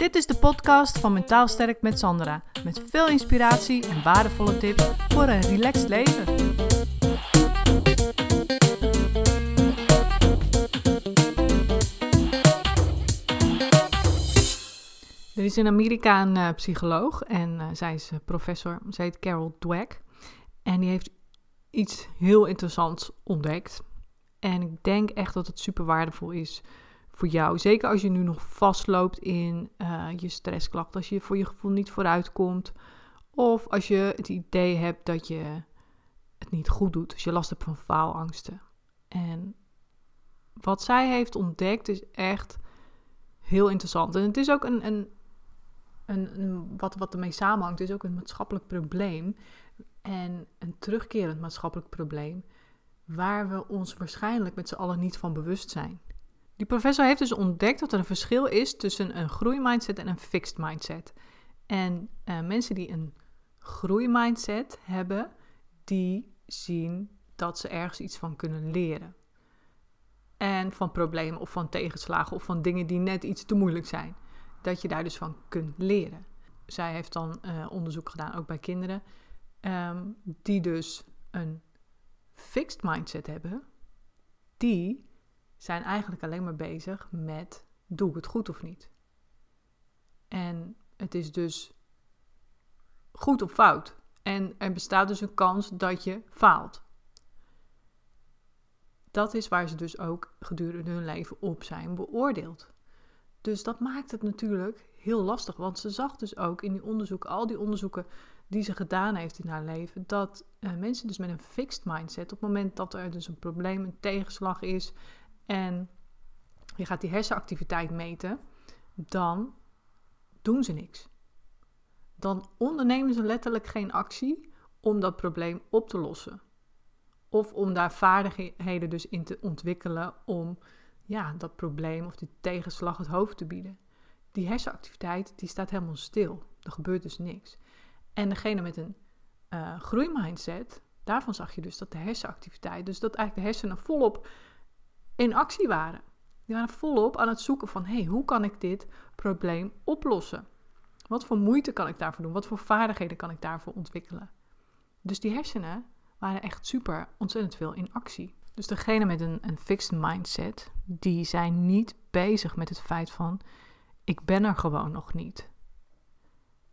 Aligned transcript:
Dit 0.00 0.14
is 0.14 0.26
de 0.26 0.34
podcast 0.34 0.98
van 0.98 1.12
Mentaal 1.12 1.48
Sterk 1.48 1.82
met 1.82 1.98
Sandra. 1.98 2.42
Met 2.64 2.82
veel 2.90 3.08
inspiratie 3.08 3.88
en 3.88 4.02
waardevolle 4.02 4.58
tips 4.58 4.84
voor 5.08 5.22
een 5.22 5.40
relaxed 5.40 5.88
leven. 5.88 6.26
Er 15.34 15.44
is 15.44 15.56
in 15.56 15.66
Amerika 15.66 16.22
een 16.22 16.36
uh, 16.36 16.48
psycholoog 16.54 17.22
en 17.22 17.54
uh, 17.54 17.66
zij 17.72 17.94
is 17.94 18.10
uh, 18.12 18.18
professor. 18.24 18.78
Ze 18.90 19.02
heet 19.02 19.18
Carol 19.18 19.56
Dweck. 19.58 20.00
En 20.62 20.80
die 20.80 20.88
heeft 20.88 21.10
iets 21.70 22.08
heel 22.18 22.44
interessants 22.44 23.10
ontdekt. 23.22 23.82
En 24.38 24.62
ik 24.62 24.82
denk 24.82 25.10
echt 25.10 25.34
dat 25.34 25.46
het 25.46 25.58
super 25.58 25.84
waardevol 25.84 26.30
is 26.30 26.62
voor 27.20 27.28
jou. 27.28 27.58
Zeker 27.58 27.88
als 27.88 28.02
je 28.02 28.08
nu 28.08 28.22
nog 28.22 28.48
vastloopt 28.48 29.18
in 29.18 29.70
uh, 29.78 30.08
je 30.16 30.28
stressklacht, 30.28 30.96
als 30.96 31.08
je 31.08 31.20
voor 31.20 31.36
je 31.36 31.44
gevoel 31.44 31.70
niet 31.70 31.90
vooruit 31.90 32.32
komt. 32.32 32.72
Of 33.30 33.68
als 33.68 33.88
je 33.88 34.12
het 34.16 34.28
idee 34.28 34.76
hebt 34.76 35.06
dat 35.06 35.28
je 35.28 35.62
het 36.38 36.50
niet 36.50 36.68
goed 36.68 36.92
doet, 36.92 37.12
als 37.12 37.24
je 37.24 37.32
last 37.32 37.50
hebt 37.50 37.64
van 37.64 37.76
faalangsten. 37.76 38.60
En 39.08 39.54
wat 40.52 40.82
zij 40.82 41.08
heeft 41.08 41.34
ontdekt 41.34 41.88
is 41.88 42.10
echt 42.10 42.58
heel 43.40 43.68
interessant. 43.68 44.14
En 44.14 44.22
het 44.22 44.36
is 44.36 44.50
ook 44.50 44.64
een, 44.64 44.86
een, 44.86 45.08
een, 46.06 46.40
een 46.40 46.76
wat, 46.76 46.94
wat 46.94 47.12
ermee 47.12 47.32
samenhangt, 47.32 47.80
is 47.80 47.92
ook 47.92 48.04
een 48.04 48.14
maatschappelijk 48.14 48.66
probleem. 48.66 49.36
En 50.02 50.46
een 50.58 50.74
terugkerend 50.78 51.40
maatschappelijk 51.40 51.88
probleem, 51.88 52.44
waar 53.04 53.48
we 53.48 53.68
ons 53.68 53.94
waarschijnlijk 53.94 54.54
met 54.54 54.68
z'n 54.68 54.74
allen 54.74 54.98
niet 54.98 55.18
van 55.18 55.32
bewust 55.32 55.70
zijn. 55.70 56.00
Die 56.60 56.68
professor 56.68 57.04
heeft 57.04 57.18
dus 57.18 57.32
ontdekt 57.32 57.80
dat 57.80 57.92
er 57.92 57.98
een 57.98 58.04
verschil 58.04 58.46
is 58.46 58.76
tussen 58.76 59.18
een 59.18 59.28
groeimindset 59.28 59.98
en 59.98 60.08
een 60.08 60.18
fixed 60.18 60.58
mindset. 60.58 61.12
En 61.66 62.08
uh, 62.24 62.40
mensen 62.40 62.74
die 62.74 62.90
een 62.90 63.14
groeimindset 63.58 64.78
hebben, 64.82 65.30
die 65.84 66.34
zien 66.46 67.18
dat 67.36 67.58
ze 67.58 67.68
ergens 67.68 68.00
iets 68.00 68.16
van 68.16 68.36
kunnen 68.36 68.70
leren. 68.70 69.16
En 70.36 70.72
van 70.72 70.92
problemen 70.92 71.40
of 71.40 71.50
van 71.50 71.68
tegenslagen 71.68 72.36
of 72.36 72.42
van 72.42 72.62
dingen 72.62 72.86
die 72.86 72.98
net 72.98 73.24
iets 73.24 73.44
te 73.44 73.54
moeilijk 73.54 73.86
zijn. 73.86 74.16
Dat 74.62 74.82
je 74.82 74.88
daar 74.88 75.04
dus 75.04 75.16
van 75.16 75.36
kunt 75.48 75.78
leren. 75.78 76.26
Zij 76.66 76.92
heeft 76.92 77.12
dan 77.12 77.38
uh, 77.44 77.66
onderzoek 77.70 78.08
gedaan, 78.08 78.34
ook 78.34 78.46
bij 78.46 78.58
kinderen, 78.58 79.02
um, 79.60 80.16
die 80.24 80.60
dus 80.60 81.04
een 81.30 81.62
fixed 82.34 82.82
mindset 82.82 83.26
hebben. 83.26 83.62
Die 84.56 85.09
zijn 85.62 85.82
eigenlijk 85.82 86.22
alleen 86.22 86.44
maar 86.44 86.56
bezig 86.56 87.08
met 87.10 87.64
doe 87.86 88.08
ik 88.08 88.14
het 88.14 88.26
goed 88.26 88.48
of 88.48 88.62
niet. 88.62 88.90
En 90.28 90.76
het 90.96 91.14
is 91.14 91.32
dus 91.32 91.72
goed 93.12 93.42
of 93.42 93.52
fout. 93.52 93.96
En 94.22 94.54
er 94.58 94.72
bestaat 94.72 95.08
dus 95.08 95.20
een 95.20 95.34
kans 95.34 95.68
dat 95.68 96.04
je 96.04 96.22
faalt. 96.30 96.82
Dat 99.10 99.34
is 99.34 99.48
waar 99.48 99.68
ze 99.68 99.74
dus 99.74 99.98
ook 99.98 100.36
gedurende 100.40 100.90
hun 100.90 101.04
leven 101.04 101.36
op 101.40 101.62
zijn 101.62 101.94
beoordeeld. 101.94 102.70
Dus 103.40 103.62
dat 103.62 103.80
maakt 103.80 104.10
het 104.10 104.22
natuurlijk 104.22 104.88
heel 104.96 105.22
lastig. 105.22 105.56
Want 105.56 105.78
ze 105.78 105.90
zag 105.90 106.16
dus 106.16 106.36
ook 106.36 106.62
in 106.62 106.72
die 106.72 106.84
onderzoeken, 106.84 107.30
al 107.30 107.46
die 107.46 107.60
onderzoeken 107.60 108.06
die 108.46 108.62
ze 108.62 108.74
gedaan 108.74 109.14
heeft 109.14 109.38
in 109.38 109.48
haar 109.48 109.64
leven, 109.64 110.04
dat 110.06 110.44
uh, 110.60 110.74
mensen 110.74 111.06
dus 111.06 111.18
met 111.18 111.28
een 111.28 111.40
fixed 111.40 111.84
mindset, 111.84 112.32
op 112.32 112.40
het 112.40 112.48
moment 112.48 112.76
dat 112.76 112.94
er 112.94 113.10
dus 113.10 113.28
een 113.28 113.38
probleem, 113.38 113.84
een 113.84 114.00
tegenslag 114.00 114.60
is, 114.60 114.92
en 115.50 115.90
je 116.76 116.86
gaat 116.86 117.00
die 117.00 117.10
hersenactiviteit 117.10 117.90
meten, 117.90 118.40
dan 118.94 119.54
doen 120.42 120.64
ze 120.64 120.72
niks. 120.72 121.08
Dan 122.14 122.50
ondernemen 122.56 123.14
ze 123.14 123.22
letterlijk 123.22 123.66
geen 123.66 123.92
actie 123.92 124.52
om 124.80 125.00
dat 125.00 125.16
probleem 125.16 125.62
op 125.70 125.88
te 125.88 125.98
lossen. 125.98 126.42
Of 127.28 127.52
om 127.52 127.72
daar 127.72 127.92
vaardigheden 127.92 128.90
dus 128.90 129.08
in 129.08 129.24
te 129.24 129.38
ontwikkelen 129.40 130.14
om 130.24 130.58
ja, 131.04 131.34
dat 131.38 131.56
probleem 131.56 132.06
of 132.06 132.16
die 132.16 132.30
tegenslag 132.40 132.96
het 132.96 133.06
hoofd 133.06 133.36
te 133.36 133.46
bieden. 133.46 133.78
Die 134.32 134.46
hersenactiviteit 134.46 135.32
die 135.36 135.48
staat 135.48 135.70
helemaal 135.70 135.96
stil. 135.96 136.42
Er 136.60 136.72
gebeurt 136.72 137.02
dus 137.02 137.18
niks. 137.18 137.58
En 138.12 138.28
degene 138.28 138.60
met 138.60 138.76
een 138.76 138.96
uh, 139.50 139.80
groeimindset, 139.80 140.82
daarvan 141.04 141.34
zag 141.34 141.54
je 141.54 141.60
dus 141.60 141.78
dat 141.78 141.92
de 141.92 141.98
hersenactiviteit, 141.98 142.86
dus 142.86 143.00
dat 143.00 143.14
eigenlijk 143.14 143.46
de 143.46 143.52
hersenen 143.52 143.84
volop 143.84 144.26
in 145.16 145.34
actie 145.34 145.68
waren. 145.68 146.02
Die 146.44 146.54
waren 146.54 146.74
volop 146.74 147.16
aan 147.16 147.28
het 147.28 147.40
zoeken 147.40 147.68
van, 147.68 147.84
hey, 147.84 148.04
hoe 148.04 148.24
kan 148.24 148.44
ik 148.44 148.60
dit 148.60 148.86
probleem 149.14 149.72
oplossen? 149.84 150.46
Wat 151.06 151.24
voor 151.24 151.36
moeite 151.36 151.72
kan 151.72 151.88
ik 151.88 151.98
daarvoor 151.98 152.24
doen? 152.24 152.32
Wat 152.32 152.46
voor 152.46 152.58
vaardigheden 152.58 153.16
kan 153.16 153.30
ik 153.30 153.40
daarvoor 153.40 153.72
ontwikkelen? 153.72 154.30
Dus 155.00 155.20
die 155.20 155.32
hersenen 155.32 155.84
waren 156.18 156.42
echt 156.42 156.66
super 156.66 157.08
ontzettend 157.18 157.54
veel 157.56 157.72
in 157.72 157.92
actie. 157.92 158.34
Dus 158.54 158.66
degene 158.66 159.04
met 159.04 159.20
een, 159.20 159.38
een 159.40 159.58
fixed 159.58 159.98
mindset, 160.00 160.72
die 160.84 161.24
zijn 161.24 161.66
niet 161.66 161.94
bezig 162.10 162.56
met 162.56 162.68
het 162.68 162.80
feit 162.80 163.10
van, 163.10 163.40
ik 164.04 164.24
ben 164.24 164.44
er 164.44 164.56
gewoon 164.56 164.90
nog 164.90 165.14
niet. 165.14 165.50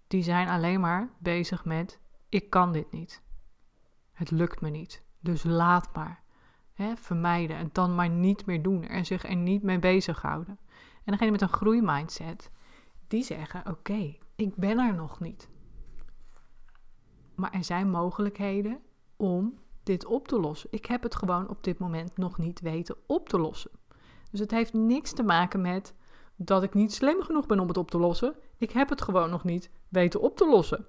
Die 0.08 0.24
zijn 0.24 0.50
alleen 0.50 0.80
maar 0.80 1.10
bezig 1.20 1.66
met, 1.66 2.00
ik 2.30 2.50
kan 2.50 2.72
dit 2.72 2.92
niet. 2.92 3.22
Het 4.12 4.32
lukt 4.32 4.62
me 4.62 4.70
niet. 4.70 5.04
Dus 5.20 5.44
laat 5.44 5.96
maar 5.96 6.24
vermijden 6.96 7.58
en 7.58 7.70
dan 7.72 7.96
maar 7.96 8.10
niet 8.10 8.46
meer 8.46 8.62
doen 8.62 8.84
en 8.84 9.06
zich 9.06 9.24
er 9.24 9.36
niet 9.36 9.64
mee 9.64 9.80
bezighouden. 9.80 10.60
En 11.04 11.12
degene 11.12 11.32
met 11.32 11.42
een 11.42 11.50
groeimindset, 11.50 12.52
die 13.08 13.24
zeggen: 13.24 13.70
Oké, 13.70 14.16
ik 14.36 14.56
ben 14.56 14.80
er 14.80 14.94
nog 14.94 15.20
niet. 15.20 15.50
Maar 17.36 17.52
er 17.52 17.64
zijn 17.64 17.90
mogelijkheden 17.90 18.80
om 19.16 19.60
dit 19.84 20.06
op 20.06 20.28
te 20.28 20.40
lossen. 20.40 20.70
Ik 20.72 20.86
heb 20.86 21.04
het 21.04 21.16
gewoon 21.16 21.50
op 21.50 21.64
dit 21.64 21.80
moment 21.80 22.18
nog 22.18 22.38
niet 22.38 22.60
weten 22.60 22.96
op 23.08 23.30
te 23.30 23.40
lossen. 23.40 23.72
Dus 24.32 24.40
het 24.40 24.52
heeft 24.52 24.74
niks 24.74 25.14
te 25.14 25.24
maken 25.24 25.62
met 25.62 25.94
dat 26.36 26.64
ik 26.64 26.74
niet 26.74 26.94
slim 26.94 27.22
genoeg 27.22 27.46
ben 27.46 27.60
om 27.60 27.68
het 27.68 27.78
op 27.78 27.92
te 27.92 27.98
lossen. 27.98 28.36
Ik 28.58 28.72
heb 28.72 28.90
het 28.90 29.02
gewoon 29.02 29.30
nog 29.30 29.44
niet 29.44 29.70
weten 29.90 30.22
op 30.22 30.38
te 30.38 30.48
lossen. 30.48 30.86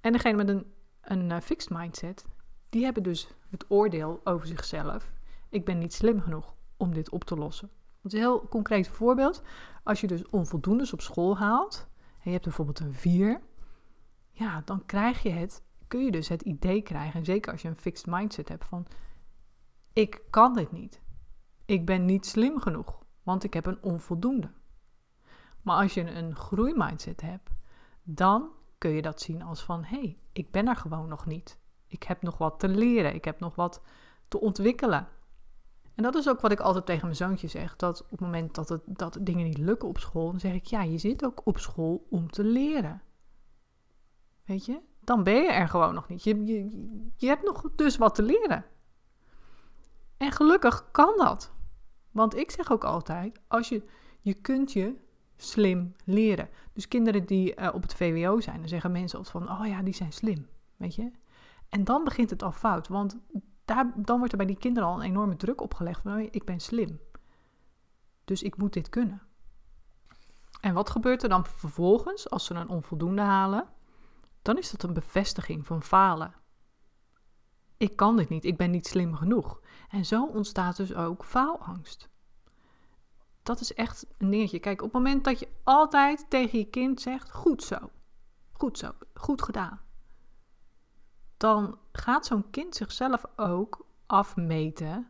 En 0.00 0.12
degene 0.12 0.36
met 0.36 0.48
een, 0.48 0.72
een 1.00 1.30
uh, 1.30 1.40
fixed 1.40 1.70
mindset, 1.70 2.24
die 2.72 2.84
hebben 2.84 3.02
dus 3.02 3.28
het 3.50 3.64
oordeel 3.68 4.20
over 4.24 4.46
zichzelf. 4.46 5.12
Ik 5.48 5.64
ben 5.64 5.78
niet 5.78 5.92
slim 5.92 6.20
genoeg 6.20 6.54
om 6.76 6.94
dit 6.94 7.10
op 7.10 7.24
te 7.24 7.36
lossen. 7.36 7.70
Een 8.02 8.18
heel 8.18 8.48
concreet 8.48 8.88
voorbeeld. 8.88 9.42
Als 9.82 10.00
je 10.00 10.06
dus 10.06 10.28
onvoldoendes 10.28 10.92
op 10.92 11.00
school 11.00 11.38
haalt, 11.38 11.88
en 11.96 12.20
je 12.22 12.30
hebt 12.30 12.44
bijvoorbeeld 12.44 12.80
een 12.80 12.94
4, 12.94 13.40
ja, 14.30 14.62
dan 14.64 14.86
krijg 14.86 15.22
je 15.22 15.30
het, 15.30 15.62
kun 15.86 16.04
je 16.04 16.10
dus 16.10 16.28
het 16.28 16.42
idee 16.42 16.82
krijgen, 16.82 17.18
en 17.18 17.24
zeker 17.24 17.52
als 17.52 17.62
je 17.62 17.68
een 17.68 17.76
fixed 17.76 18.06
mindset 18.06 18.48
hebt 18.48 18.64
van, 18.64 18.86
ik 19.92 20.22
kan 20.30 20.54
dit 20.54 20.72
niet. 20.72 21.00
Ik 21.64 21.86
ben 21.86 22.04
niet 22.04 22.26
slim 22.26 22.60
genoeg, 22.60 22.98
want 23.22 23.44
ik 23.44 23.54
heb 23.54 23.66
een 23.66 23.82
onvoldoende. 23.82 24.50
Maar 25.62 25.76
als 25.76 25.94
je 25.94 26.10
een 26.10 26.36
groeimindset 26.36 27.20
hebt, 27.20 27.50
dan 28.02 28.48
kun 28.78 28.90
je 28.90 29.02
dat 29.02 29.20
zien 29.20 29.42
als 29.42 29.62
van, 29.62 29.84
hé, 29.84 30.00
hey, 30.00 30.18
ik 30.32 30.50
ben 30.50 30.68
er 30.68 30.76
gewoon 30.76 31.08
nog 31.08 31.26
niet. 31.26 31.60
Ik 31.92 32.02
heb 32.02 32.22
nog 32.22 32.38
wat 32.38 32.60
te 32.60 32.68
leren. 32.68 33.14
Ik 33.14 33.24
heb 33.24 33.40
nog 33.40 33.54
wat 33.54 33.82
te 34.28 34.40
ontwikkelen. 34.40 35.08
En 35.94 36.02
dat 36.02 36.14
is 36.14 36.28
ook 36.28 36.40
wat 36.40 36.52
ik 36.52 36.60
altijd 36.60 36.86
tegen 36.86 37.04
mijn 37.04 37.16
zoontje 37.16 37.48
zeg. 37.48 37.76
Dat 37.76 38.02
op 38.02 38.10
het 38.10 38.20
moment 38.20 38.54
dat, 38.54 38.68
het, 38.68 38.82
dat 38.86 39.18
dingen 39.20 39.44
niet 39.44 39.58
lukken 39.58 39.88
op 39.88 39.98
school, 39.98 40.30
dan 40.30 40.40
zeg 40.40 40.54
ik: 40.54 40.64
ja, 40.64 40.82
je 40.82 40.98
zit 40.98 41.24
ook 41.24 41.40
op 41.44 41.58
school 41.58 42.06
om 42.10 42.30
te 42.30 42.44
leren. 42.44 43.02
Weet 44.44 44.64
je? 44.64 44.80
Dan 45.00 45.22
ben 45.22 45.34
je 45.34 45.50
er 45.52 45.68
gewoon 45.68 45.94
nog 45.94 46.08
niet. 46.08 46.24
Je, 46.24 46.44
je, 47.16 47.26
hebt 47.26 47.44
nog 47.44 47.70
dus 47.76 47.96
wat 47.96 48.14
te 48.14 48.22
leren. 48.22 48.64
En 50.16 50.32
gelukkig 50.32 50.90
kan 50.90 51.14
dat. 51.16 51.52
Want 52.10 52.36
ik 52.36 52.50
zeg 52.50 52.70
ook 52.70 52.84
altijd: 52.84 53.40
als 53.48 53.68
je, 53.68 53.84
je 54.20 54.34
kunt 54.34 54.72
je 54.72 54.96
slim 55.36 55.94
leren. 56.04 56.48
Dus 56.72 56.88
kinderen 56.88 57.26
die 57.26 57.60
uh, 57.60 57.68
op 57.74 57.82
het 57.82 57.94
VWO 57.94 58.40
zijn, 58.40 58.58
dan 58.58 58.68
zeggen 58.68 58.92
mensen 58.92 59.18
altijd 59.18 59.44
van: 59.44 59.58
oh 59.58 59.66
ja, 59.66 59.82
die 59.82 59.94
zijn 59.94 60.12
slim. 60.12 60.48
Weet 60.76 60.94
je? 60.94 61.10
En 61.72 61.84
dan 61.84 62.04
begint 62.04 62.30
het 62.30 62.42
al 62.42 62.52
fout, 62.52 62.88
want 62.88 63.18
daar, 63.64 63.92
dan 63.96 64.16
wordt 64.16 64.32
er 64.32 64.38
bij 64.38 64.46
die 64.46 64.58
kinderen 64.58 64.88
al 64.88 64.94
een 64.94 65.08
enorme 65.08 65.36
druk 65.36 65.60
opgelegd 65.60 66.04
ik 66.30 66.44
ben 66.44 66.60
slim. 66.60 67.00
Dus 68.24 68.42
ik 68.42 68.56
moet 68.56 68.72
dit 68.72 68.88
kunnen. 68.88 69.22
En 70.60 70.74
wat 70.74 70.90
gebeurt 70.90 71.22
er 71.22 71.28
dan 71.28 71.46
vervolgens 71.46 72.30
als 72.30 72.44
ze 72.44 72.54
een 72.54 72.68
onvoldoende 72.68 73.22
halen? 73.22 73.68
Dan 74.42 74.58
is 74.58 74.70
dat 74.70 74.82
een 74.82 74.92
bevestiging 74.92 75.66
van 75.66 75.82
falen. 75.82 76.34
Ik 77.76 77.96
kan 77.96 78.16
dit 78.16 78.28
niet, 78.28 78.44
ik 78.44 78.56
ben 78.56 78.70
niet 78.70 78.86
slim 78.86 79.14
genoeg. 79.14 79.60
En 79.88 80.06
zo 80.06 80.26
ontstaat 80.26 80.76
dus 80.76 80.94
ook 80.94 81.24
faalangst. 81.24 82.08
Dat 83.42 83.60
is 83.60 83.74
echt 83.74 84.06
een 84.18 84.30
dingetje. 84.30 84.58
Kijk, 84.58 84.82
op 84.82 84.92
het 84.92 85.02
moment 85.02 85.24
dat 85.24 85.38
je 85.38 85.48
altijd 85.64 86.30
tegen 86.30 86.58
je 86.58 86.70
kind 86.70 87.00
zegt: 87.00 87.30
goed 87.30 87.62
zo, 87.62 87.78
goed 88.52 88.78
zo, 88.78 88.92
goed 89.14 89.42
gedaan 89.42 89.80
dan 91.42 91.78
gaat 91.92 92.26
zo'n 92.26 92.50
kind 92.50 92.74
zichzelf 92.74 93.24
ook 93.36 93.86
afmeten 94.06 95.08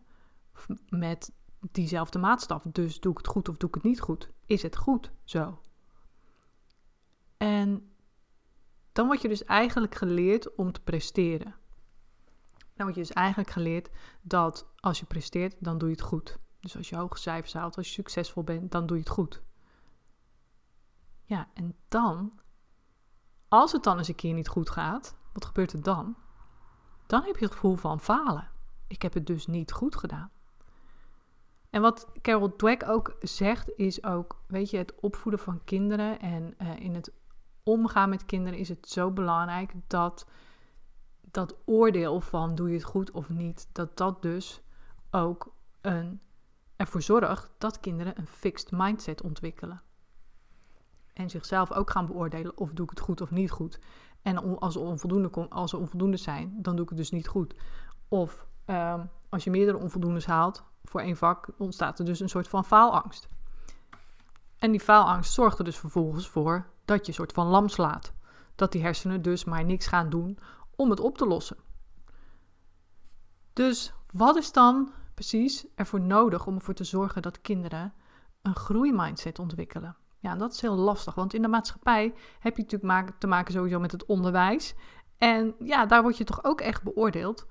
met 0.88 1.32
diezelfde 1.70 2.18
maatstaf. 2.18 2.62
Dus 2.62 3.00
doe 3.00 3.12
ik 3.12 3.18
het 3.18 3.26
goed 3.26 3.48
of 3.48 3.56
doe 3.56 3.68
ik 3.68 3.74
het 3.74 3.84
niet 3.84 4.00
goed? 4.00 4.30
Is 4.46 4.62
het 4.62 4.76
goed 4.76 5.12
zo? 5.24 5.60
En 7.36 7.92
dan 8.92 9.06
word 9.06 9.22
je 9.22 9.28
dus 9.28 9.44
eigenlijk 9.44 9.94
geleerd 9.94 10.54
om 10.54 10.72
te 10.72 10.80
presteren. 10.80 11.54
Dan 12.74 12.86
word 12.86 12.94
je 12.94 13.02
dus 13.02 13.12
eigenlijk 13.12 13.50
geleerd 13.50 13.90
dat 14.22 14.66
als 14.76 14.98
je 14.98 15.06
presteert, 15.06 15.56
dan 15.58 15.78
doe 15.78 15.88
je 15.88 15.94
het 15.94 16.04
goed. 16.04 16.38
Dus 16.60 16.76
als 16.76 16.88
je 16.88 16.96
hoge 16.96 17.18
cijfers 17.18 17.52
haalt, 17.52 17.76
als 17.76 17.86
je 17.86 17.92
succesvol 17.92 18.44
bent, 18.44 18.70
dan 18.70 18.86
doe 18.86 18.96
je 18.96 19.02
het 19.02 19.12
goed. 19.12 19.42
Ja, 21.24 21.48
en 21.54 21.76
dan, 21.88 22.40
als 23.48 23.72
het 23.72 23.82
dan 23.82 23.98
eens 23.98 24.08
een 24.08 24.14
keer 24.14 24.34
niet 24.34 24.48
goed 24.48 24.70
gaat, 24.70 25.20
wat 25.32 25.44
gebeurt 25.44 25.72
er 25.72 25.82
dan? 25.82 26.16
Dan 27.06 27.22
heb 27.22 27.36
je 27.36 27.44
het 27.44 27.54
gevoel 27.54 27.76
van 27.76 28.00
falen. 28.00 28.48
Ik 28.86 29.02
heb 29.02 29.14
het 29.14 29.26
dus 29.26 29.46
niet 29.46 29.72
goed 29.72 29.96
gedaan. 29.96 30.30
En 31.70 31.80
wat 31.82 32.06
Carol 32.22 32.56
Dweck 32.56 32.88
ook 32.88 33.16
zegt, 33.20 33.76
is 33.76 34.04
ook, 34.04 34.42
weet 34.46 34.70
je, 34.70 34.76
het 34.76 34.94
opvoeden 35.00 35.40
van 35.40 35.64
kinderen 35.64 36.20
en 36.20 36.54
uh, 36.62 36.80
in 36.80 36.94
het 36.94 37.12
omgaan 37.62 38.08
met 38.08 38.26
kinderen 38.26 38.58
is 38.58 38.68
het 38.68 38.88
zo 38.88 39.10
belangrijk 39.10 39.72
dat 39.86 40.26
dat 41.20 41.56
oordeel 41.64 42.20
van 42.20 42.54
doe 42.54 42.68
je 42.68 42.74
het 42.74 42.84
goed 42.84 43.10
of 43.10 43.28
niet, 43.28 43.68
dat 43.72 43.96
dat 43.96 44.22
dus 44.22 44.62
ook 45.10 45.54
een, 45.80 46.20
ervoor 46.76 47.02
zorgt 47.02 47.50
dat 47.58 47.80
kinderen 47.80 48.18
een 48.18 48.26
fixed 48.26 48.70
mindset 48.70 49.22
ontwikkelen. 49.22 49.82
En 51.12 51.30
zichzelf 51.30 51.72
ook 51.72 51.90
gaan 51.90 52.06
beoordelen 52.06 52.58
of 52.58 52.72
doe 52.72 52.84
ik 52.84 52.90
het 52.90 53.00
goed 53.00 53.20
of 53.20 53.30
niet 53.30 53.50
goed. 53.50 53.78
En 54.22 54.58
als 54.58 54.76
onvoldoende, 54.76 55.48
als 55.48 55.74
onvoldoende 55.74 56.16
zijn, 56.16 56.58
dan 56.58 56.74
doe 56.74 56.84
ik 56.84 56.88
het 56.88 56.98
dus 56.98 57.10
niet 57.10 57.28
goed. 57.28 57.54
Of 58.08 58.46
um, 58.66 59.10
als 59.28 59.44
je 59.44 59.50
meerdere 59.50 59.78
onvoldoendes 59.78 60.26
haalt 60.26 60.62
voor 60.84 61.00
één 61.00 61.16
vak, 61.16 61.48
ontstaat 61.58 61.98
er 61.98 62.04
dus 62.04 62.20
een 62.20 62.28
soort 62.28 62.48
van 62.48 62.64
faalangst. 62.64 63.28
En 64.58 64.70
die 64.70 64.80
faalangst 64.80 65.32
zorgt 65.32 65.58
er 65.58 65.64
dus 65.64 65.78
vervolgens 65.78 66.28
voor 66.28 66.66
dat 66.84 67.00
je 67.00 67.08
een 67.08 67.14
soort 67.14 67.32
van 67.32 67.46
lam 67.46 67.68
slaat. 67.68 68.12
Dat 68.54 68.72
die 68.72 68.82
hersenen 68.82 69.22
dus 69.22 69.44
maar 69.44 69.64
niks 69.64 69.86
gaan 69.86 70.10
doen 70.10 70.38
om 70.76 70.90
het 70.90 71.00
op 71.00 71.18
te 71.18 71.26
lossen. 71.26 71.56
Dus 73.52 73.92
wat 74.12 74.36
is 74.36 74.52
dan 74.52 74.90
precies 75.14 75.66
ervoor 75.74 76.00
nodig 76.00 76.46
om 76.46 76.54
ervoor 76.54 76.74
te 76.74 76.84
zorgen 76.84 77.22
dat 77.22 77.40
kinderen 77.40 77.92
een 78.42 78.56
groeimindset 78.56 79.38
ontwikkelen? 79.38 79.96
Ja, 80.22 80.36
dat 80.36 80.52
is 80.52 80.60
heel 80.60 80.76
lastig, 80.76 81.14
want 81.14 81.34
in 81.34 81.42
de 81.42 81.48
maatschappij 81.48 82.14
heb 82.38 82.56
je 82.56 82.62
natuurlijk 82.62 83.18
te 83.18 83.26
maken 83.26 83.52
sowieso 83.52 83.80
met 83.80 83.92
het 83.92 84.06
onderwijs. 84.06 84.74
En 85.18 85.54
ja, 85.58 85.86
daar 85.86 86.02
word 86.02 86.16
je 86.16 86.24
toch 86.24 86.44
ook 86.44 86.60
echt 86.60 86.82
beoordeeld 86.82 87.46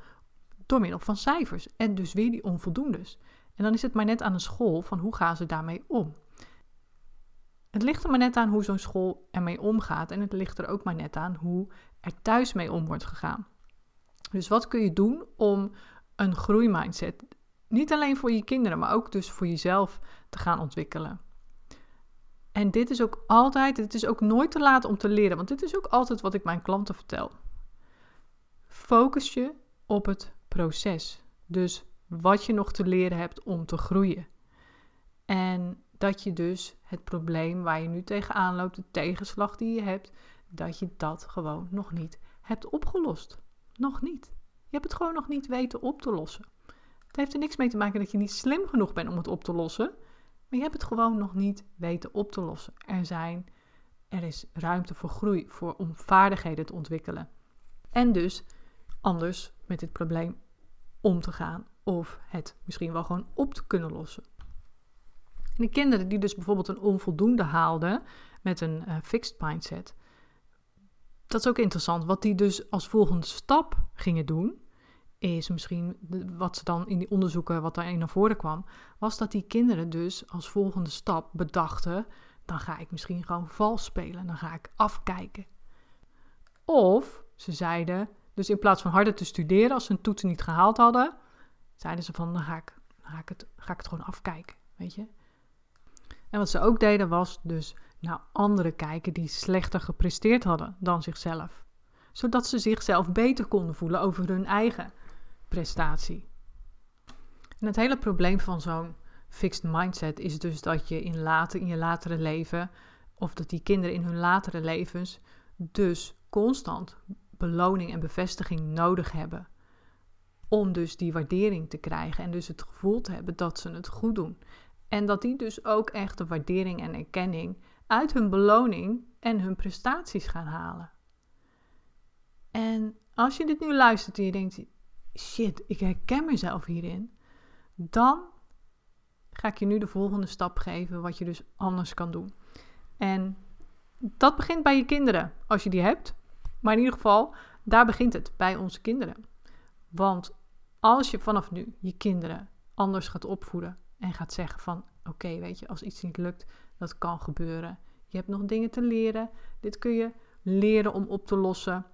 door 0.65 0.79
middel 0.79 0.99
van 0.99 1.15
cijfers. 1.15 1.67
En 1.75 1.95
dus 1.95 2.13
weer 2.13 2.31
die 2.31 2.43
onvoldoendes. 2.43 3.19
En 3.55 3.63
dan 3.63 3.73
is 3.73 3.81
het 3.81 3.93
maar 3.93 4.05
net 4.05 4.21
aan 4.21 4.33
een 4.33 4.39
school 4.39 4.81
van 4.81 4.99
hoe 4.99 5.15
gaan 5.15 5.37
ze 5.37 5.45
daarmee 5.45 5.83
om. 5.87 6.15
Het 7.69 7.83
ligt 7.83 8.03
er 8.03 8.09
maar 8.09 8.19
net 8.19 8.37
aan 8.37 8.49
hoe 8.49 8.63
zo'n 8.63 8.79
school 8.79 9.27
ermee 9.31 9.61
omgaat. 9.61 10.11
En 10.11 10.19
het 10.19 10.33
ligt 10.33 10.57
er 10.57 10.67
ook 10.67 10.83
maar 10.83 10.95
net 10.95 11.15
aan 11.15 11.35
hoe 11.35 11.67
er 11.99 12.21
thuis 12.21 12.53
mee 12.53 12.71
om 12.71 12.85
wordt 12.85 13.05
gegaan. 13.05 13.47
Dus 14.31 14.47
wat 14.47 14.67
kun 14.67 14.81
je 14.81 14.93
doen 14.93 15.25
om 15.35 15.71
een 16.15 16.35
groeimindset, 16.35 17.23
niet 17.67 17.93
alleen 17.93 18.17
voor 18.17 18.31
je 18.31 18.43
kinderen, 18.43 18.79
maar 18.79 18.93
ook 18.93 19.11
dus 19.11 19.31
voor 19.31 19.47
jezelf 19.47 19.99
te 20.29 20.37
gaan 20.37 20.59
ontwikkelen? 20.59 21.29
En 22.51 22.71
dit 22.71 22.89
is 22.89 23.01
ook 23.01 23.23
altijd, 23.27 23.77
het 23.77 23.93
is 23.93 24.05
ook 24.05 24.21
nooit 24.21 24.51
te 24.51 24.59
laat 24.59 24.85
om 24.85 24.97
te 24.97 25.09
leren, 25.09 25.37
want 25.37 25.47
dit 25.47 25.63
is 25.63 25.75
ook 25.75 25.85
altijd 25.85 26.21
wat 26.21 26.33
ik 26.33 26.43
mijn 26.43 26.61
klanten 26.61 26.95
vertel. 26.95 27.31
Focus 28.67 29.33
je 29.33 29.53
op 29.85 30.05
het 30.05 30.33
proces. 30.47 31.23
Dus 31.45 31.85
wat 32.07 32.45
je 32.45 32.53
nog 32.53 32.71
te 32.71 32.85
leren 32.85 33.17
hebt 33.17 33.43
om 33.43 33.65
te 33.65 33.77
groeien. 33.77 34.27
En 35.25 35.83
dat 35.97 36.23
je 36.23 36.33
dus 36.33 36.75
het 36.81 37.03
probleem 37.03 37.63
waar 37.63 37.81
je 37.81 37.87
nu 37.87 38.03
tegenaan 38.03 38.55
loopt, 38.55 38.75
de 38.75 38.83
tegenslag 38.91 39.55
die 39.55 39.75
je 39.75 39.81
hebt, 39.81 40.11
dat 40.47 40.79
je 40.79 40.89
dat 40.97 41.23
gewoon 41.23 41.67
nog 41.71 41.91
niet 41.91 42.19
hebt 42.41 42.69
opgelost. 42.69 43.37
Nog 43.73 44.01
niet. 44.01 44.25
Je 44.43 44.77
hebt 44.77 44.83
het 44.83 44.93
gewoon 44.93 45.13
nog 45.13 45.27
niet 45.27 45.47
weten 45.47 45.81
op 45.81 46.01
te 46.01 46.11
lossen. 46.11 46.45
Het 47.07 47.15
heeft 47.15 47.33
er 47.33 47.39
niks 47.39 47.55
mee 47.55 47.69
te 47.69 47.77
maken 47.77 47.99
dat 47.99 48.11
je 48.11 48.17
niet 48.17 48.31
slim 48.31 48.67
genoeg 48.67 48.93
bent 48.93 49.09
om 49.09 49.17
het 49.17 49.27
op 49.27 49.43
te 49.43 49.53
lossen, 49.53 49.93
maar 50.51 50.59
je 50.59 50.65
hebt 50.65 50.81
het 50.81 50.83
gewoon 50.83 51.17
nog 51.17 51.33
niet 51.33 51.65
weten 51.75 52.13
op 52.13 52.31
te 52.31 52.41
lossen. 52.41 52.73
Er 52.85 53.05
zijn, 53.05 53.45
er 54.07 54.23
is 54.23 54.45
ruimte 54.53 54.93
voor 54.93 55.09
groei, 55.09 55.45
voor 55.47 55.75
om 55.75 55.95
vaardigheden 55.95 56.65
te 56.65 56.73
ontwikkelen. 56.73 57.29
En 57.89 58.11
dus 58.11 58.43
anders 59.01 59.53
met 59.65 59.79
dit 59.79 59.91
probleem 59.91 60.41
om 61.01 61.21
te 61.21 61.31
gaan 61.31 61.67
of 61.83 62.19
het 62.23 62.55
misschien 62.63 62.93
wel 62.93 63.03
gewoon 63.03 63.27
op 63.33 63.53
te 63.53 63.67
kunnen 63.67 63.91
lossen. 63.91 64.23
En 65.37 65.67
de 65.67 65.69
kinderen 65.69 66.07
die 66.07 66.19
dus 66.19 66.35
bijvoorbeeld 66.35 66.67
een 66.67 66.79
onvoldoende 66.79 67.43
haalden 67.43 68.01
met 68.41 68.61
een 68.61 68.83
uh, 68.87 68.97
fixed 69.03 69.39
mindset, 69.39 69.95
dat 71.27 71.41
is 71.41 71.47
ook 71.47 71.57
interessant. 71.57 72.05
Wat 72.05 72.21
die 72.21 72.35
dus 72.35 72.69
als 72.69 72.87
volgende 72.87 73.25
stap 73.25 73.75
gingen 73.93 74.25
doen, 74.25 74.61
is 75.21 75.49
misschien 75.49 75.97
wat 76.37 76.57
ze 76.57 76.63
dan 76.63 76.87
in 76.87 76.97
die 76.97 77.11
onderzoeken, 77.11 77.61
wat 77.61 77.75
daarin 77.75 77.97
naar 77.97 78.09
voren 78.09 78.37
kwam, 78.37 78.65
was 78.97 79.17
dat 79.17 79.31
die 79.31 79.41
kinderen 79.41 79.89
dus 79.89 80.29
als 80.29 80.49
volgende 80.49 80.89
stap 80.89 81.29
bedachten, 81.31 82.05
dan 82.45 82.59
ga 82.59 82.77
ik 82.77 82.91
misschien 82.91 83.23
gewoon 83.25 83.47
vals 83.47 83.83
spelen, 83.83 84.27
dan 84.27 84.37
ga 84.37 84.53
ik 84.53 84.71
afkijken. 84.75 85.45
Of 86.65 87.23
ze 87.35 87.51
zeiden, 87.51 88.09
dus 88.33 88.49
in 88.49 88.59
plaats 88.59 88.81
van 88.81 88.91
harder 88.91 89.15
te 89.15 89.25
studeren 89.25 89.71
als 89.71 89.85
ze 89.85 89.91
een 89.91 90.01
toetsen 90.01 90.29
niet 90.29 90.41
gehaald 90.41 90.77
hadden, 90.77 91.17
zeiden 91.75 92.03
ze 92.03 92.13
van 92.13 92.33
dan 92.33 92.41
ga 92.41 92.57
ik, 92.57 92.73
ga 93.01 93.19
ik, 93.19 93.29
het, 93.29 93.47
ga 93.57 93.71
ik 93.71 93.77
het 93.77 93.87
gewoon 93.87 94.05
afkijken, 94.05 94.55
weet 94.75 94.95
je. 94.95 95.07
En 96.29 96.39
wat 96.39 96.49
ze 96.49 96.59
ook 96.59 96.79
deden 96.79 97.09
was 97.09 97.39
dus 97.43 97.75
naar 97.99 98.21
anderen 98.31 98.75
kijken 98.75 99.13
die 99.13 99.27
slechter 99.27 99.79
gepresteerd 99.79 100.43
hadden 100.43 100.75
dan 100.79 101.03
zichzelf. 101.03 101.65
Zodat 102.11 102.47
ze 102.47 102.59
zichzelf 102.59 103.11
beter 103.11 103.45
konden 103.45 103.75
voelen 103.75 104.01
over 104.01 104.27
hun 104.27 104.45
eigen 104.45 104.93
prestatie. 105.51 106.29
En 107.59 107.67
het 107.67 107.75
hele 107.75 107.97
probleem 107.97 108.39
van 108.39 108.61
zo'n 108.61 108.95
fixed 109.29 109.63
mindset 109.63 110.19
is 110.19 110.39
dus 110.39 110.61
dat 110.61 110.87
je 110.87 111.01
in, 111.01 111.21
later, 111.21 111.59
in 111.59 111.67
je 111.67 111.77
latere 111.77 112.17
leven, 112.17 112.71
of 113.13 113.33
dat 113.33 113.49
die 113.49 113.63
kinderen 113.63 113.95
in 113.95 114.03
hun 114.03 114.17
latere 114.17 114.61
levens, 114.61 115.19
dus 115.55 116.15
constant 116.29 116.97
beloning 117.29 117.91
en 117.91 117.99
bevestiging 117.99 118.61
nodig 118.61 119.11
hebben. 119.11 119.47
Om 120.47 120.71
dus 120.71 120.97
die 120.97 121.13
waardering 121.13 121.69
te 121.69 121.77
krijgen 121.77 122.23
en 122.23 122.31
dus 122.31 122.47
het 122.47 122.61
gevoel 122.61 123.01
te 123.01 123.11
hebben 123.11 123.35
dat 123.35 123.59
ze 123.59 123.69
het 123.69 123.87
goed 123.87 124.15
doen. 124.15 124.37
En 124.87 125.05
dat 125.05 125.21
die 125.21 125.37
dus 125.37 125.65
ook 125.65 125.89
echt 125.89 126.17
de 126.17 126.25
waardering 126.25 126.81
en 126.81 126.93
erkenning 126.93 127.57
uit 127.87 128.13
hun 128.13 128.29
beloning 128.29 129.03
en 129.19 129.39
hun 129.39 129.55
prestaties 129.55 130.27
gaan 130.27 130.47
halen. 130.47 130.91
En 132.51 132.97
als 133.13 133.37
je 133.37 133.45
dit 133.45 133.59
nu 133.59 133.75
luistert 133.75 134.17
en 134.17 134.23
je 134.23 134.31
denkt, 134.31 134.59
shit, 135.13 135.63
ik 135.67 135.79
herken 135.79 136.25
mezelf 136.25 136.65
hierin, 136.65 137.17
dan 137.75 138.23
ga 139.31 139.47
ik 139.47 139.57
je 139.57 139.65
nu 139.65 139.77
de 139.77 139.87
volgende 139.87 140.25
stap 140.25 140.57
geven 140.57 141.01
wat 141.01 141.17
je 141.17 141.25
dus 141.25 141.41
anders 141.55 141.93
kan 141.93 142.11
doen. 142.11 142.33
En 142.97 143.37
dat 143.97 144.35
begint 144.35 144.63
bij 144.63 144.77
je 144.77 144.85
kinderen, 144.85 145.33
als 145.47 145.63
je 145.63 145.69
die 145.69 145.81
hebt. 145.81 146.15
Maar 146.59 146.73
in 146.73 146.79
ieder 146.79 146.93
geval, 146.93 147.35
daar 147.63 147.85
begint 147.85 148.13
het 148.13 148.31
bij 148.37 148.55
onze 148.55 148.81
kinderen. 148.81 149.25
Want 149.89 150.35
als 150.79 151.11
je 151.11 151.19
vanaf 151.19 151.51
nu 151.51 151.75
je 151.79 151.91
kinderen 151.91 152.49
anders 152.73 153.07
gaat 153.07 153.25
opvoeden 153.25 153.77
en 153.99 154.13
gaat 154.13 154.33
zeggen 154.33 154.59
van 154.59 154.85
oké, 155.03 155.39
weet 155.39 155.59
je, 155.59 155.67
als 155.67 155.81
iets 155.81 156.01
niet 156.01 156.17
lukt, 156.17 156.45
dat 156.77 156.97
kan 156.97 157.19
gebeuren. 157.19 157.79
Je 158.07 158.17
hebt 158.17 158.29
nog 158.29 158.45
dingen 158.45 158.69
te 158.69 158.81
leren. 158.81 159.29
Dit 159.59 159.77
kun 159.77 159.91
je 159.91 160.11
leren 160.41 160.93
om 160.93 161.07
op 161.07 161.27
te 161.27 161.35
lossen. 161.35 161.85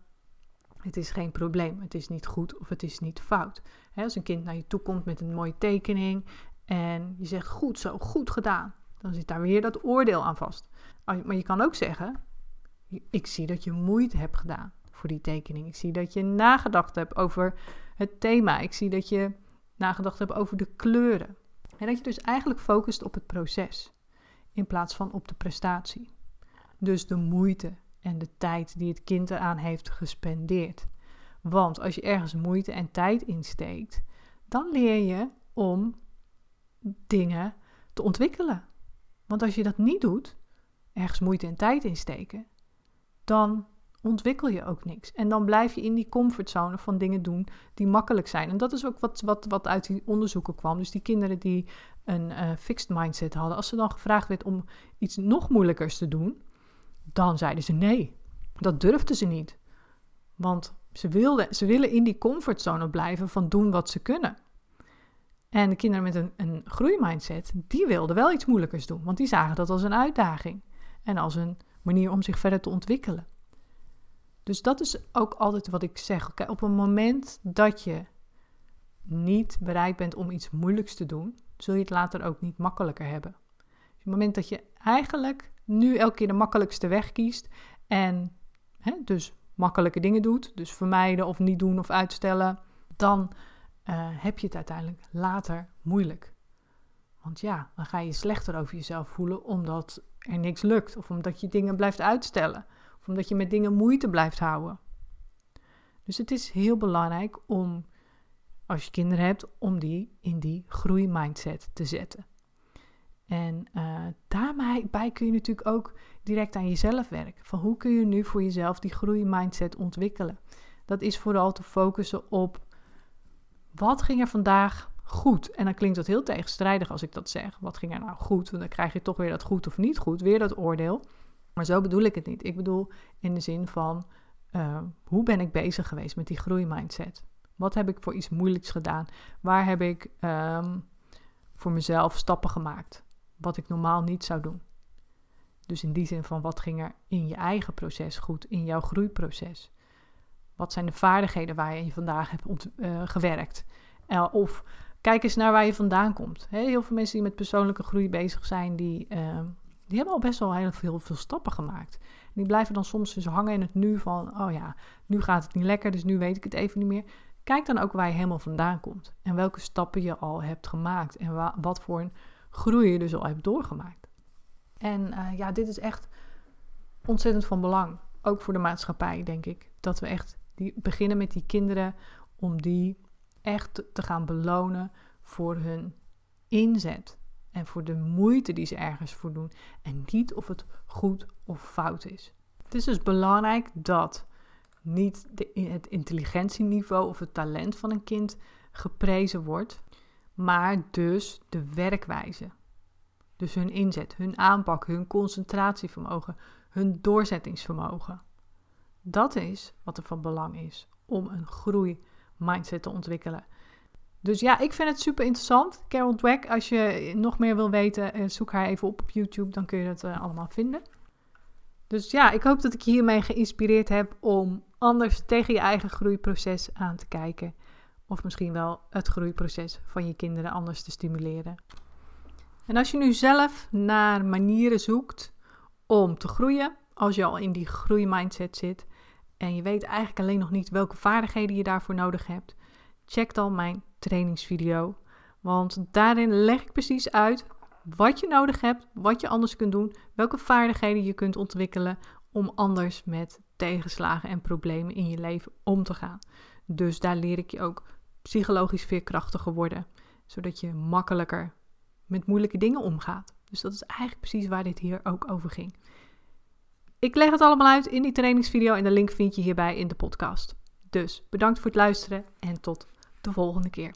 Het 0.87 0.97
is 0.97 1.11
geen 1.11 1.31
probleem. 1.31 1.79
Het 1.81 1.93
is 1.93 2.07
niet 2.07 2.25
goed 2.25 2.57
of 2.57 2.69
het 2.69 2.83
is 2.83 2.99
niet 2.99 3.19
fout. 3.19 3.61
als 3.95 4.15
een 4.15 4.23
kind 4.23 4.43
naar 4.43 4.55
je 4.55 4.67
toe 4.67 4.79
komt 4.79 5.05
met 5.05 5.21
een 5.21 5.33
mooie 5.33 5.57
tekening 5.57 6.25
en 6.65 7.15
je 7.17 7.25
zegt 7.25 7.47
goed 7.47 7.79
zo, 7.79 7.97
goed 7.97 8.29
gedaan, 8.29 8.73
dan 8.97 9.13
zit 9.13 9.27
daar 9.27 9.41
weer 9.41 9.61
dat 9.61 9.83
oordeel 9.83 10.25
aan 10.25 10.37
vast. 10.37 10.69
Maar 11.05 11.35
je 11.35 11.43
kan 11.43 11.61
ook 11.61 11.75
zeggen, 11.75 12.23
ik 13.09 13.27
zie 13.27 13.45
dat 13.45 13.63
je 13.63 13.71
moeite 13.71 14.17
hebt 14.17 14.37
gedaan 14.37 14.73
voor 14.91 15.09
die 15.09 15.21
tekening. 15.21 15.67
Ik 15.67 15.75
zie 15.75 15.91
dat 15.91 16.13
je 16.13 16.23
nagedacht 16.23 16.95
hebt 16.95 17.15
over 17.15 17.59
het 17.95 18.19
thema. 18.19 18.59
Ik 18.59 18.73
zie 18.73 18.89
dat 18.89 19.09
je 19.09 19.31
nagedacht 19.75 20.19
hebt 20.19 20.33
over 20.33 20.57
de 20.57 20.69
kleuren. 20.75 21.37
En 21.77 21.87
dat 21.87 21.97
je 21.97 22.03
dus 22.03 22.19
eigenlijk 22.19 22.59
focust 22.59 23.03
op 23.03 23.13
het 23.13 23.25
proces 23.25 23.93
in 24.53 24.67
plaats 24.67 24.95
van 24.95 25.11
op 25.11 25.27
de 25.27 25.35
prestatie. 25.35 26.15
Dus 26.77 27.07
de 27.07 27.15
moeite 27.15 27.73
en 28.07 28.17
de 28.17 28.29
tijd 28.37 28.77
die 28.77 28.87
het 28.87 29.03
kind 29.03 29.29
eraan 29.29 29.57
heeft 29.57 29.89
gespendeerd. 29.89 30.87
Want 31.41 31.79
als 31.79 31.95
je 31.95 32.01
ergens 32.01 32.33
moeite 32.33 32.71
en 32.71 32.91
tijd 32.91 33.21
insteekt, 33.21 34.03
dan 34.45 34.69
leer 34.71 35.05
je 35.05 35.29
om 35.53 35.95
dingen 37.07 37.55
te 37.93 38.01
ontwikkelen. 38.01 38.63
Want 39.25 39.41
als 39.41 39.55
je 39.55 39.63
dat 39.63 39.77
niet 39.77 40.01
doet, 40.01 40.37
ergens 40.93 41.19
moeite 41.19 41.47
en 41.47 41.55
tijd 41.55 41.83
insteken, 41.83 42.45
dan 43.23 43.67
ontwikkel 44.01 44.47
je 44.47 44.65
ook 44.65 44.85
niks. 44.85 45.11
En 45.11 45.29
dan 45.29 45.45
blijf 45.45 45.73
je 45.73 45.81
in 45.81 45.95
die 45.95 46.09
comfortzone 46.09 46.77
van 46.77 46.97
dingen 46.97 47.21
doen 47.21 47.47
die 47.73 47.87
makkelijk 47.87 48.27
zijn. 48.27 48.49
En 48.49 48.57
dat 48.57 48.71
is 48.71 48.85
ook 48.85 48.99
wat, 48.99 49.21
wat, 49.21 49.45
wat 49.45 49.67
uit 49.67 49.87
die 49.87 50.01
onderzoeken 50.05 50.55
kwam. 50.55 50.77
Dus 50.77 50.91
die 50.91 51.01
kinderen 51.01 51.39
die 51.39 51.67
een 52.03 52.29
uh, 52.29 52.51
fixed 52.57 52.89
mindset 52.89 53.33
hadden, 53.33 53.57
als 53.57 53.67
ze 53.67 53.75
dan 53.75 53.91
gevraagd 53.91 54.27
werd 54.27 54.43
om 54.43 54.65
iets 54.97 55.15
nog 55.15 55.49
moeilijkers 55.49 55.97
te 55.97 56.07
doen, 56.07 56.41
dan 57.13 57.37
zeiden 57.37 57.63
ze 57.63 57.73
nee. 57.73 58.15
Dat 58.53 58.81
durfden 58.81 59.15
ze 59.15 59.25
niet. 59.25 59.57
Want 60.35 60.75
ze, 60.93 61.07
wilden, 61.07 61.55
ze 61.55 61.65
willen 61.65 61.91
in 61.91 62.03
die 62.03 62.17
comfortzone 62.17 62.89
blijven 62.89 63.29
van 63.29 63.49
doen 63.49 63.71
wat 63.71 63.89
ze 63.89 63.99
kunnen. 63.99 64.37
En 65.49 65.69
de 65.69 65.75
kinderen 65.75 66.03
met 66.03 66.15
een, 66.15 66.31
een 66.37 66.61
groeimindset, 66.65 67.51
die 67.53 67.85
wilden 67.85 68.15
wel 68.15 68.31
iets 68.31 68.45
moeilijkers 68.45 68.85
doen. 68.85 69.03
Want 69.03 69.17
die 69.17 69.27
zagen 69.27 69.55
dat 69.55 69.69
als 69.69 69.83
een 69.83 69.93
uitdaging. 69.93 70.61
En 71.03 71.17
als 71.17 71.35
een 71.35 71.57
manier 71.81 72.11
om 72.11 72.21
zich 72.21 72.39
verder 72.39 72.61
te 72.61 72.69
ontwikkelen. 72.69 73.27
Dus 74.43 74.61
dat 74.61 74.81
is 74.81 74.97
ook 75.11 75.33
altijd 75.33 75.67
wat 75.67 75.83
ik 75.83 75.97
zeg. 75.97 76.29
Okay, 76.29 76.47
op 76.47 76.61
een 76.61 76.75
moment 76.75 77.39
dat 77.41 77.83
je 77.83 78.05
niet 79.01 79.57
bereid 79.61 79.95
bent 79.95 80.15
om 80.15 80.31
iets 80.31 80.49
moeilijks 80.49 80.95
te 80.95 81.05
doen, 81.05 81.39
zul 81.57 81.73
je 81.73 81.79
het 81.79 81.89
later 81.89 82.23
ook 82.23 82.41
niet 82.41 82.57
makkelijker 82.57 83.07
hebben. 83.07 83.31
Op 83.31 83.97
het 83.97 84.05
moment 84.05 84.35
dat 84.35 84.49
je 84.49 84.63
eigenlijk 84.77 85.51
nu 85.67 85.95
elke 85.95 86.15
keer 86.15 86.27
de 86.27 86.33
makkelijkste 86.33 86.87
weg 86.87 87.11
kiest 87.11 87.49
en 87.87 88.37
hè, 88.79 88.93
dus 89.05 89.33
makkelijke 89.53 89.99
dingen 89.99 90.21
doet, 90.21 90.51
dus 90.55 90.71
vermijden 90.71 91.27
of 91.27 91.39
niet 91.39 91.59
doen 91.59 91.79
of 91.79 91.89
uitstellen, 91.89 92.59
dan 92.95 93.31
uh, 93.89 93.95
heb 94.11 94.39
je 94.39 94.45
het 94.45 94.55
uiteindelijk 94.55 95.01
later 95.11 95.69
moeilijk. 95.81 96.33
Want 97.23 97.39
ja, 97.39 97.71
dan 97.75 97.85
ga 97.85 97.99
je 97.99 98.11
slechter 98.11 98.55
over 98.55 98.75
jezelf 98.75 99.09
voelen 99.09 99.43
omdat 99.43 100.03
er 100.19 100.39
niks 100.39 100.61
lukt, 100.61 100.97
of 100.97 101.09
omdat 101.09 101.41
je 101.41 101.49
dingen 101.49 101.75
blijft 101.75 102.01
uitstellen, 102.01 102.65
of 102.99 103.07
omdat 103.07 103.27
je 103.27 103.35
met 103.35 103.49
dingen 103.49 103.73
moeite 103.73 104.09
blijft 104.09 104.39
houden. 104.39 104.79
Dus 106.03 106.17
het 106.17 106.31
is 106.31 106.49
heel 106.49 106.77
belangrijk 106.77 107.39
om, 107.45 107.85
als 108.65 108.85
je 108.85 108.91
kinderen 108.91 109.25
hebt, 109.25 109.45
om 109.57 109.79
die 109.79 110.17
in 110.21 110.39
die 110.39 110.65
groeimindset 110.67 111.69
te 111.73 111.85
zetten. 111.85 112.25
En 113.27 113.65
uh, 113.73 114.05
daarbij 114.27 115.11
kun 115.13 115.25
je 115.25 115.31
natuurlijk 115.31 115.67
ook 115.67 115.93
direct 116.23 116.55
aan 116.55 116.67
jezelf 116.67 117.09
werken. 117.09 117.45
Van 117.45 117.59
hoe 117.59 117.77
kun 117.77 117.91
je 117.91 118.05
nu 118.05 118.23
voor 118.23 118.43
jezelf 118.43 118.79
die 118.79 118.93
groeimindset 118.93 119.75
ontwikkelen? 119.75 120.39
Dat 120.85 121.01
is 121.01 121.17
vooral 121.17 121.51
te 121.51 121.63
focussen 121.63 122.31
op 122.31 122.59
wat 123.71 124.01
ging 124.01 124.21
er 124.21 124.27
vandaag 124.27 124.91
goed? 125.03 125.51
En 125.51 125.65
dan 125.65 125.73
klinkt 125.73 125.95
dat 125.95 126.07
heel 126.07 126.23
tegenstrijdig 126.23 126.91
als 126.91 127.03
ik 127.03 127.13
dat 127.13 127.29
zeg. 127.29 127.57
Wat 127.59 127.77
ging 127.77 127.93
er 127.93 127.99
nou 127.99 128.17
goed? 128.17 128.49
Want 128.49 128.61
dan 128.61 128.71
krijg 128.71 128.93
je 128.93 129.01
toch 129.01 129.17
weer 129.17 129.29
dat 129.29 129.43
goed 129.43 129.67
of 129.67 129.77
niet 129.77 129.97
goed, 129.97 130.21
weer 130.21 130.39
dat 130.39 130.57
oordeel. 130.57 131.05
Maar 131.53 131.65
zo 131.65 131.81
bedoel 131.81 132.01
ik 132.01 132.15
het 132.15 132.25
niet. 132.25 132.43
Ik 132.43 132.55
bedoel 132.55 132.91
in 133.19 133.33
de 133.33 133.39
zin 133.39 133.67
van 133.67 134.05
uh, 134.51 134.79
hoe 135.03 135.23
ben 135.23 135.39
ik 135.39 135.51
bezig 135.51 135.87
geweest 135.87 136.15
met 136.15 136.27
die 136.27 136.37
groeimindset? 136.37 137.23
Wat 137.55 137.73
heb 137.73 137.89
ik 137.89 137.97
voor 137.99 138.13
iets 138.13 138.29
moeilijks 138.29 138.71
gedaan? 138.71 139.05
Waar 139.41 139.65
heb 139.65 139.81
ik 139.81 140.09
um, 140.21 140.87
voor 141.55 141.71
mezelf 141.71 142.17
stappen 142.17 142.49
gemaakt? 142.49 143.05
Wat 143.37 143.57
ik 143.57 143.67
normaal 143.67 144.01
niet 144.01 144.23
zou 144.23 144.41
doen. 144.41 144.61
Dus 145.65 145.83
in 145.83 145.93
die 145.93 146.05
zin 146.05 146.23
van 146.23 146.41
wat 146.41 146.59
ging 146.59 146.81
er 146.81 146.95
in 147.07 147.27
je 147.27 147.35
eigen 147.35 147.73
proces 147.73 148.17
goed, 148.17 148.45
in 148.45 148.65
jouw 148.65 148.81
groeiproces? 148.81 149.71
Wat 150.55 150.73
zijn 150.73 150.85
de 150.85 150.91
vaardigheden 150.91 151.55
waar 151.55 151.77
je 151.77 151.91
vandaag 151.91 152.31
hebt 152.31 152.67
uh, 152.75 153.01
gewerkt? 153.05 153.65
Uh, 154.07 154.27
of 154.31 154.63
kijk 155.01 155.23
eens 155.23 155.35
naar 155.35 155.51
waar 155.51 155.65
je 155.65 155.73
vandaan 155.73 156.13
komt. 156.13 156.47
heel 156.49 156.81
veel 156.81 156.95
mensen 156.95 157.13
die 157.13 157.23
met 157.23 157.35
persoonlijke 157.35 157.83
groei 157.83 158.09
bezig 158.09 158.45
zijn, 158.45 158.75
die, 158.75 159.07
uh, 159.09 159.39
die 159.87 159.97
hebben 159.97 160.13
al 160.13 160.19
best 160.19 160.39
wel 160.39 160.55
heel 160.55 160.71
veel, 160.71 160.99
veel 160.99 161.15
stappen 161.15 161.51
gemaakt. 161.51 161.99
Die 162.33 162.45
blijven 162.45 162.73
dan 162.73 162.85
soms 162.85 163.13
dus 163.13 163.25
hangen 163.25 163.53
in 163.53 163.61
het 163.61 163.73
nu 163.73 163.99
van, 163.99 164.41
oh 164.41 164.51
ja, 164.51 164.75
nu 165.05 165.21
gaat 165.21 165.43
het 165.43 165.53
niet 165.53 165.63
lekker, 165.63 165.91
dus 165.91 166.03
nu 166.03 166.17
weet 166.17 166.37
ik 166.37 166.43
het 166.43 166.53
even 166.53 166.79
niet 166.79 166.87
meer. 166.87 167.03
Kijk 167.43 167.65
dan 167.65 167.77
ook 167.77 167.91
waar 167.91 168.07
je 168.07 168.13
helemaal 168.13 168.39
vandaan 168.39 168.79
komt. 168.79 169.13
En 169.21 169.35
welke 169.35 169.59
stappen 169.59 170.01
je 170.01 170.17
al 170.17 170.43
hebt 170.43 170.67
gemaakt. 170.67 171.15
En 171.15 171.33
wa 171.33 171.55
wat 171.61 171.81
voor 171.81 172.01
een 172.01 172.11
groei 172.57 172.97
dus 172.97 173.15
al 173.15 173.25
hebt 173.25 173.43
doorgemaakt. 173.43 174.07
En 174.77 175.01
uh, 175.07 175.37
ja, 175.37 175.51
dit 175.51 175.67
is 175.67 175.79
echt 175.79 176.07
ontzettend 177.05 177.45
van 177.45 177.61
belang. 177.61 177.97
Ook 178.21 178.41
voor 178.41 178.53
de 178.53 178.59
maatschappij, 178.59 179.23
denk 179.23 179.45
ik. 179.45 179.71
Dat 179.79 179.99
we 179.99 180.07
echt 180.07 180.37
die 180.55 180.73
beginnen 180.75 181.17
met 181.17 181.31
die 181.31 181.43
kinderen 181.45 181.95
om 182.35 182.61
die 182.61 182.97
echt 183.41 183.83
te 183.93 184.01
gaan 184.01 184.25
belonen 184.25 184.91
voor 185.21 185.55
hun 185.55 185.93
inzet 186.47 187.17
en 187.51 187.65
voor 187.65 187.83
de 187.83 187.95
moeite 187.95 188.53
die 188.53 188.65
ze 188.65 188.75
ergens 188.75 189.13
voor 189.13 189.33
doen 189.33 189.51
en 189.81 190.03
niet 190.05 190.33
of 190.33 190.47
het 190.47 190.65
goed 190.85 191.25
of 191.45 191.71
fout 191.71 192.05
is. 192.05 192.33
Het 192.63 192.75
is 192.75 192.83
dus 192.83 193.03
belangrijk 193.03 193.69
dat 193.73 194.25
niet 194.81 195.27
de, 195.31 195.69
het 195.71 195.87
intelligentieniveau 195.87 197.07
of 197.07 197.19
het 197.19 197.33
talent 197.33 197.75
van 197.75 197.91
een 197.91 198.03
kind 198.03 198.37
geprezen 198.71 199.43
wordt, 199.43 199.81
maar 200.37 200.83
dus 200.91 201.41
de 201.49 201.73
werkwijze. 201.73 202.49
Dus 203.35 203.53
hun 203.53 203.69
inzet, 203.69 204.15
hun 204.15 204.37
aanpak, 204.37 204.85
hun 204.85 205.07
concentratievermogen, 205.07 206.37
hun 206.69 207.01
doorzettingsvermogen. 207.01 208.21
Dat 209.01 209.35
is 209.35 209.73
wat 209.83 209.97
er 209.97 210.03
van 210.03 210.21
belang 210.21 210.61
is 210.61 210.87
om 211.05 211.27
een 211.27 211.47
groei 211.47 212.03
mindset 212.35 212.81
te 212.81 212.89
ontwikkelen. 212.89 213.45
Dus 214.19 214.39
ja, 214.39 214.59
ik 214.59 214.73
vind 214.73 214.89
het 214.89 214.99
super 214.99 215.25
interessant. 215.25 215.83
Carol 215.87 216.15
Dweck, 216.15 216.49
als 216.49 216.69
je 216.69 217.13
nog 217.15 217.39
meer 217.39 217.55
wil 217.55 217.69
weten, 217.69 218.13
eh, 218.13 218.27
zoek 218.27 218.51
haar 218.51 218.65
even 218.65 218.87
op 218.87 219.01
op 219.01 219.09
YouTube, 219.09 219.49
dan 219.49 219.65
kun 219.65 219.79
je 219.79 219.87
het 219.87 220.03
uh, 220.03 220.21
allemaal 220.21 220.47
vinden. 220.49 220.81
Dus 221.87 222.11
ja, 222.11 222.31
ik 222.31 222.43
hoop 222.43 222.61
dat 222.61 222.73
ik 222.73 222.81
je 222.81 222.91
hiermee 222.91 223.21
geïnspireerd 223.21 223.89
heb 223.89 224.15
om 224.19 224.63
anders 224.77 225.25
tegen 225.25 225.53
je 225.53 225.59
eigen 225.59 225.89
groeiproces 225.89 226.69
aan 226.73 226.95
te 226.95 227.07
kijken. 227.07 227.53
Of 228.07 228.23
misschien 228.23 228.53
wel 228.53 228.81
het 228.89 229.07
groeiproces 229.07 229.79
van 229.85 230.07
je 230.07 230.13
kinderen 230.13 230.51
anders 230.51 230.83
te 230.83 230.91
stimuleren. 230.91 231.55
En 232.65 232.77
als 232.77 232.91
je 232.91 232.97
nu 232.97 233.13
zelf 233.13 233.67
naar 233.71 234.25
manieren 234.25 234.79
zoekt 234.79 235.33
om 235.85 236.17
te 236.17 236.27
groeien, 236.27 236.77
als 236.93 237.15
je 237.15 237.25
al 237.25 237.37
in 237.37 237.51
die 237.51 237.67
groeimindset 237.67 238.57
zit, 238.57 238.85
en 239.37 239.55
je 239.55 239.61
weet 239.61 239.83
eigenlijk 239.83 240.19
alleen 240.19 240.39
nog 240.39 240.51
niet 240.51 240.69
welke 240.69 240.95
vaardigheden 240.95 241.55
je 241.55 241.63
daarvoor 241.63 241.95
nodig 241.95 242.27
hebt, 242.27 242.55
check 243.05 243.33
dan 243.33 243.55
mijn 243.55 243.83
trainingsvideo. 243.99 244.97
Want 245.39 245.85
daarin 245.91 246.33
leg 246.33 246.61
ik 246.61 246.71
precies 246.71 247.11
uit 247.11 247.45
wat 247.95 248.19
je 248.19 248.27
nodig 248.27 248.61
hebt, 248.61 248.87
wat 248.93 249.21
je 249.21 249.27
anders 249.27 249.55
kunt 249.55 249.71
doen, 249.71 249.95
welke 250.15 250.37
vaardigheden 250.37 251.03
je 251.03 251.13
kunt 251.13 251.35
ontwikkelen 251.35 251.97
om 252.31 252.51
anders 252.55 253.03
met 253.03 253.39
tegenslagen 253.55 254.29
en 254.29 254.41
problemen 254.41 254.95
in 254.95 255.09
je 255.09 255.17
leven 255.17 255.51
om 255.63 255.83
te 255.83 255.93
gaan. 255.93 256.19
Dus 256.65 256.99
daar 256.99 257.15
leer 257.15 257.37
ik 257.37 257.51
je 257.51 257.61
ook 257.61 257.83
psychologisch 258.27 258.83
veerkrachtiger 258.83 259.53
worden, 259.53 259.87
zodat 260.25 260.59
je 260.59 260.73
makkelijker 260.73 261.53
met 262.05 262.25
moeilijke 262.25 262.57
dingen 262.57 262.81
omgaat. 262.81 263.33
Dus 263.49 263.61
dat 263.61 263.73
is 263.73 263.83
eigenlijk 263.83 264.19
precies 264.19 264.47
waar 264.47 264.63
dit 264.63 264.79
hier 264.79 264.99
ook 265.03 265.31
over 265.31 265.49
ging. 265.49 265.75
Ik 266.99 267.15
leg 267.15 267.31
het 267.31 267.41
allemaal 267.41 267.67
uit 267.67 267.85
in 267.85 268.01
die 268.01 268.11
trainingsvideo 268.11 268.73
en 268.73 268.83
de 268.83 268.91
link 268.91 269.11
vind 269.11 269.35
je 269.35 269.41
hierbij 269.41 269.77
in 269.77 269.87
de 269.87 269.95
podcast. 269.95 270.55
Dus 270.89 271.23
bedankt 271.29 271.59
voor 271.59 271.67
het 271.67 271.79
luisteren 271.79 272.25
en 272.39 272.61
tot 272.61 272.87
de 273.21 273.31
volgende 273.31 273.69
keer. 273.69 273.91